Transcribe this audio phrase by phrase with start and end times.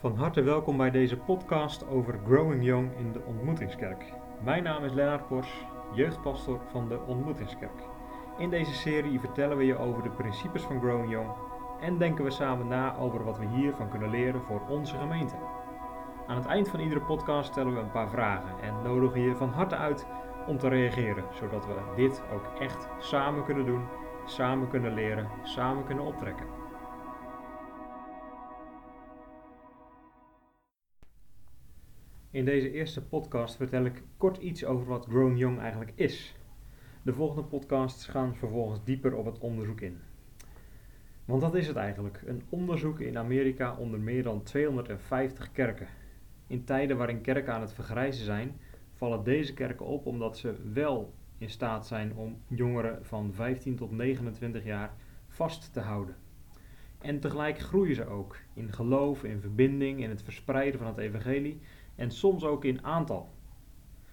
[0.00, 4.12] Van harte welkom bij deze podcast over Growing Young in de Ontmoetingskerk.
[4.44, 7.82] Mijn naam is Lennart Pors, jeugdpastor van de Ontmoetingskerk.
[8.38, 11.28] In deze serie vertellen we je over de principes van Growing Young
[11.80, 15.36] en denken we samen na over wat we hiervan kunnen leren voor onze gemeente.
[16.26, 19.52] Aan het eind van iedere podcast stellen we een paar vragen en nodigen je van
[19.52, 20.06] harte uit
[20.46, 23.84] om te reageren, zodat we dit ook echt samen kunnen doen,
[24.24, 26.59] samen kunnen leren, samen kunnen optrekken.
[32.32, 36.36] In deze eerste podcast vertel ik kort iets over wat Grown Young eigenlijk is.
[37.02, 39.98] De volgende podcasts gaan vervolgens dieper op het onderzoek in.
[41.24, 45.86] Want dat is het eigenlijk: een onderzoek in Amerika onder meer dan 250 kerken.
[46.46, 48.60] In tijden waarin kerken aan het vergrijzen zijn,
[48.94, 53.90] vallen deze kerken op omdat ze wel in staat zijn om jongeren van 15 tot
[53.90, 54.94] 29 jaar
[55.28, 56.16] vast te houden.
[56.98, 61.60] En tegelijk groeien ze ook in geloof, in verbinding, in het verspreiden van het evangelie
[62.00, 63.28] en soms ook in aantal.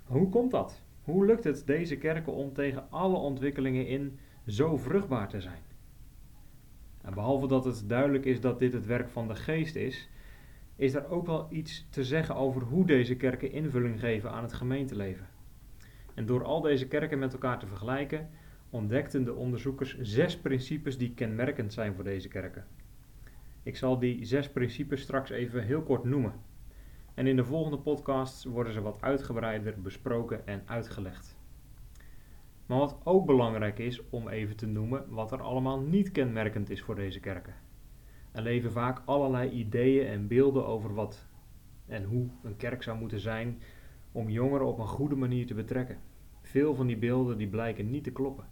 [0.04, 0.82] Hoe komt dat?
[1.04, 5.62] Hoe lukt het deze kerken om tegen alle ontwikkelingen in zo vruchtbaar te zijn?
[7.02, 10.10] En behalve dat het duidelijk is dat dit het werk van de geest is,
[10.76, 14.54] is er ook wel iets te zeggen over hoe deze kerken invulling geven aan het
[14.54, 15.28] gemeenteleven.
[16.14, 18.30] En door al deze kerken met elkaar te vergelijken,
[18.70, 22.66] ontdekten de onderzoekers zes principes die kenmerkend zijn voor deze kerken.
[23.64, 26.47] Ik zal die zes principes straks even heel kort noemen.
[27.18, 31.38] En in de volgende podcasts worden ze wat uitgebreider besproken en uitgelegd.
[32.66, 36.82] Maar wat ook belangrijk is om even te noemen wat er allemaal niet kenmerkend is
[36.82, 37.54] voor deze kerken.
[38.32, 41.26] Er leven vaak allerlei ideeën en beelden over wat
[41.86, 43.62] en hoe een kerk zou moeten zijn
[44.12, 45.98] om jongeren op een goede manier te betrekken.
[46.42, 48.46] Veel van die beelden die blijken niet te kloppen.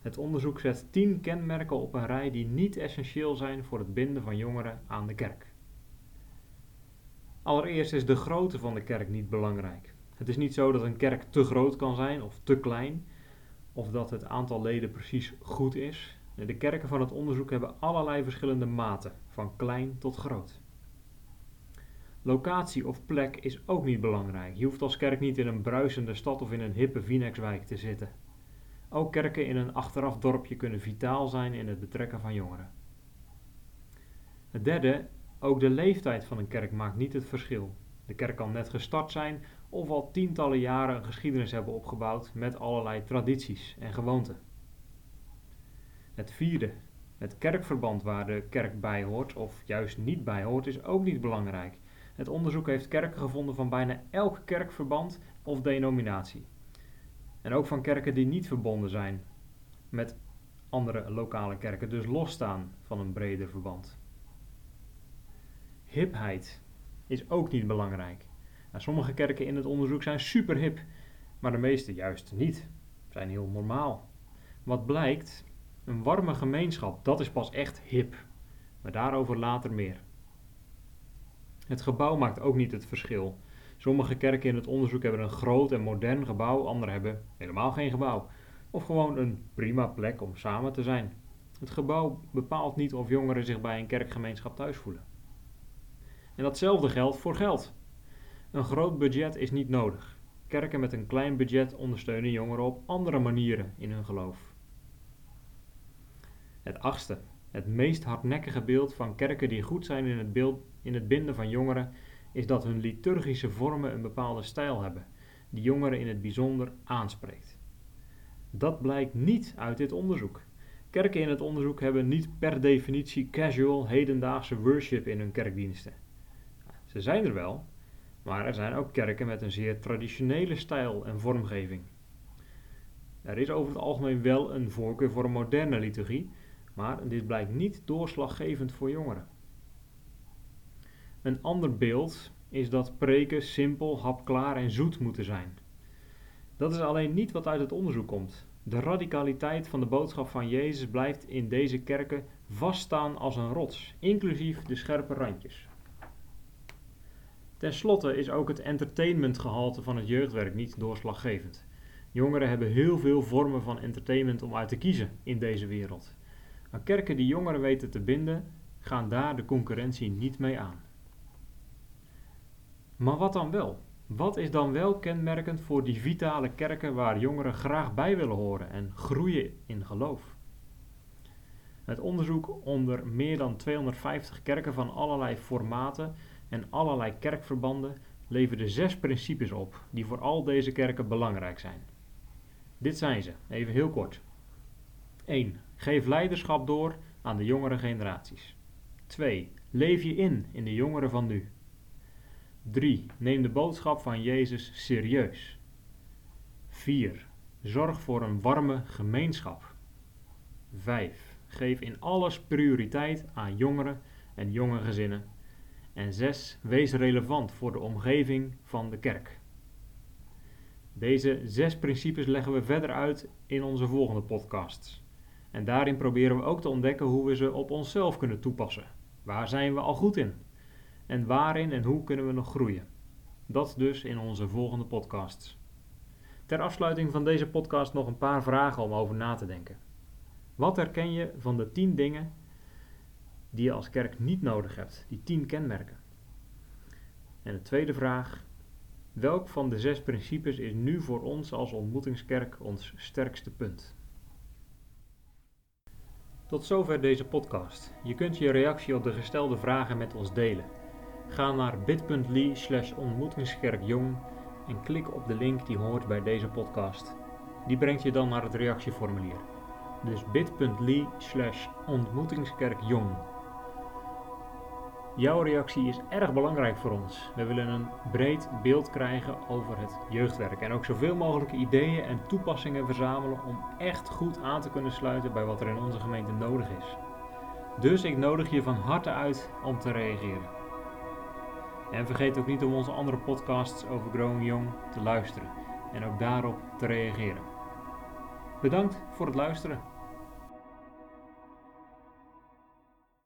[0.00, 4.22] Het onderzoek zet 10 kenmerken op een rij die niet essentieel zijn voor het binden
[4.22, 5.49] van jongeren aan de kerk.
[7.42, 9.94] Allereerst is de grootte van de kerk niet belangrijk.
[10.14, 13.06] Het is niet zo dat een kerk te groot kan zijn of te klein,
[13.72, 16.18] of dat het aantal leden precies goed is.
[16.34, 20.60] De kerken van het onderzoek hebben allerlei verschillende maten, van klein tot groot.
[22.22, 24.56] Locatie of plek is ook niet belangrijk.
[24.56, 27.76] Je hoeft als kerk niet in een bruisende stad of in een hippe Vinex-wijk te
[27.76, 28.08] zitten.
[28.88, 32.70] Ook kerken in een achteraf dorpje kunnen vitaal zijn in het betrekken van jongeren.
[34.50, 35.08] Het derde
[35.40, 37.74] ook de leeftijd van een kerk maakt niet het verschil.
[38.06, 42.58] De kerk kan net gestart zijn of al tientallen jaren een geschiedenis hebben opgebouwd met
[42.58, 44.38] allerlei tradities en gewoonten.
[46.14, 46.72] Het vierde,
[47.18, 51.20] het kerkverband waar de kerk bij hoort of juist niet bij hoort, is ook niet
[51.20, 51.78] belangrijk.
[52.14, 56.46] Het onderzoek heeft kerken gevonden van bijna elk kerkverband of denominatie.
[57.42, 59.24] En ook van kerken die niet verbonden zijn
[59.88, 60.16] met
[60.68, 63.99] andere lokale kerken, dus losstaan van een breder verband.
[65.90, 66.62] Hipheid
[67.06, 68.26] is ook niet belangrijk.
[68.70, 70.80] Nou, sommige kerken in het onderzoek zijn super hip,
[71.38, 72.68] maar de meeste juist niet.
[73.08, 74.08] Zijn heel normaal.
[74.62, 75.44] Wat blijkt?
[75.84, 78.14] Een warme gemeenschap, dat is pas echt hip.
[78.80, 80.00] Maar daarover later meer.
[81.66, 83.38] Het gebouw maakt ook niet het verschil.
[83.76, 87.90] Sommige kerken in het onderzoek hebben een groot en modern gebouw, andere hebben helemaal geen
[87.90, 88.28] gebouw.
[88.70, 91.12] Of gewoon een prima plek om samen te zijn.
[91.58, 95.08] Het gebouw bepaalt niet of jongeren zich bij een kerkgemeenschap thuis voelen.
[96.40, 97.74] En datzelfde geldt voor geld.
[98.50, 100.18] Een groot budget is niet nodig.
[100.46, 104.54] Kerken met een klein budget ondersteunen jongeren op andere manieren in hun geloof.
[106.62, 110.94] Het achtste, het meest hardnekkige beeld van kerken die goed zijn in het, beeld, in
[110.94, 111.92] het binden van jongeren,
[112.32, 115.06] is dat hun liturgische vormen een bepaalde stijl hebben,
[115.50, 117.58] die jongeren in het bijzonder aanspreekt.
[118.50, 120.42] Dat blijkt niet uit dit onderzoek.
[120.90, 126.08] Kerken in het onderzoek hebben niet per definitie casual hedendaagse worship in hun kerkdiensten.
[126.90, 127.64] Ze zijn er wel,
[128.22, 131.82] maar er zijn ook kerken met een zeer traditionele stijl en vormgeving.
[133.22, 136.30] Er is over het algemeen wel een voorkeur voor een moderne liturgie,
[136.74, 139.28] maar dit blijkt niet doorslaggevend voor jongeren.
[141.22, 145.58] Een ander beeld is dat preken simpel, hapklaar en zoet moeten zijn.
[146.56, 148.48] Dat is alleen niet wat uit het onderzoek komt.
[148.62, 153.94] De radicaliteit van de boodschap van Jezus blijft in deze kerken vaststaan als een rots,
[153.98, 155.69] inclusief de scherpe randjes.
[157.60, 161.66] Ten slotte is ook het entertainmentgehalte van het jeugdwerk niet doorslaggevend.
[162.10, 166.14] Jongeren hebben heel veel vormen van entertainment om uit te kiezen in deze wereld.
[166.70, 168.44] Maar kerken die jongeren weten te binden,
[168.78, 170.82] gaan daar de concurrentie niet mee aan.
[172.96, 173.78] Maar wat dan wel?
[174.06, 178.70] Wat is dan wel kenmerkend voor die vitale kerken waar jongeren graag bij willen horen
[178.70, 180.36] en groeien in geloof?
[181.84, 186.14] Het onderzoek onder meer dan 250 kerken van allerlei formaten
[186.50, 187.96] en allerlei kerkverbanden
[188.28, 191.80] leverde zes principes op die voor al deze kerken belangrijk zijn.
[192.78, 194.20] Dit zijn ze, even heel kort.
[195.24, 195.60] 1.
[195.76, 198.56] Geef leiderschap door aan de jongere generaties.
[199.06, 199.52] 2.
[199.70, 201.48] Leef je in in de jongeren van nu.
[202.62, 203.06] 3.
[203.16, 205.58] Neem de boodschap van Jezus serieus.
[206.68, 207.26] 4.
[207.62, 209.74] Zorg voor een warme gemeenschap.
[210.76, 211.36] 5.
[211.46, 214.00] Geef in alles prioriteit aan jongeren
[214.34, 215.24] en jonge gezinnen.
[216.00, 216.58] En 6.
[216.62, 219.40] Wees relevant voor de omgeving van de kerk.
[220.92, 225.04] Deze zes principes leggen we verder uit in onze volgende podcasts.
[225.50, 228.84] En daarin proberen we ook te ontdekken hoe we ze op onszelf kunnen toepassen.
[229.22, 230.32] Waar zijn we al goed in?
[231.06, 232.86] En waarin en hoe kunnen we nog groeien?
[233.46, 235.58] Dat dus in onze volgende podcasts.
[236.46, 239.78] Ter afsluiting van deze podcast nog een paar vragen om over na te denken.
[240.54, 242.32] Wat herken je van de 10 dingen
[243.50, 245.06] die je als kerk niet nodig hebt?
[245.08, 245.96] Die 10 kenmerken.
[247.42, 248.44] En de tweede vraag.
[249.12, 253.96] Welk van de zes principes is nu voor ons als ontmoetingskerk ons sterkste punt?
[256.46, 257.92] Tot zover deze podcast.
[258.04, 260.64] Je kunt je reactie op de gestelde vragen met ons delen.
[261.28, 264.16] Ga naar bit.ly slash ontmoetingskerkjong
[264.68, 267.14] en klik op de link die hoort bij deze podcast.
[267.66, 269.40] Die brengt je dan naar het reactieformulier.
[270.04, 273.16] Dus bit.ly slash ontmoetingskerkjong.
[275.20, 277.30] Jouw reactie is erg belangrijk voor ons.
[277.34, 282.26] We willen een breed beeld krijgen over het jeugdwerk en ook zoveel mogelijk ideeën en
[282.26, 286.32] toepassingen verzamelen om echt goed aan te kunnen sluiten bij wat er in onze gemeente
[286.32, 286.96] nodig is.
[287.80, 290.48] Dus ik nodig je van harte uit om te reageren.
[291.90, 295.48] En vergeet ook niet om onze andere podcasts over Growing Young te luisteren
[295.92, 297.42] en ook daarop te reageren.
[298.60, 299.89] Bedankt voor het luisteren.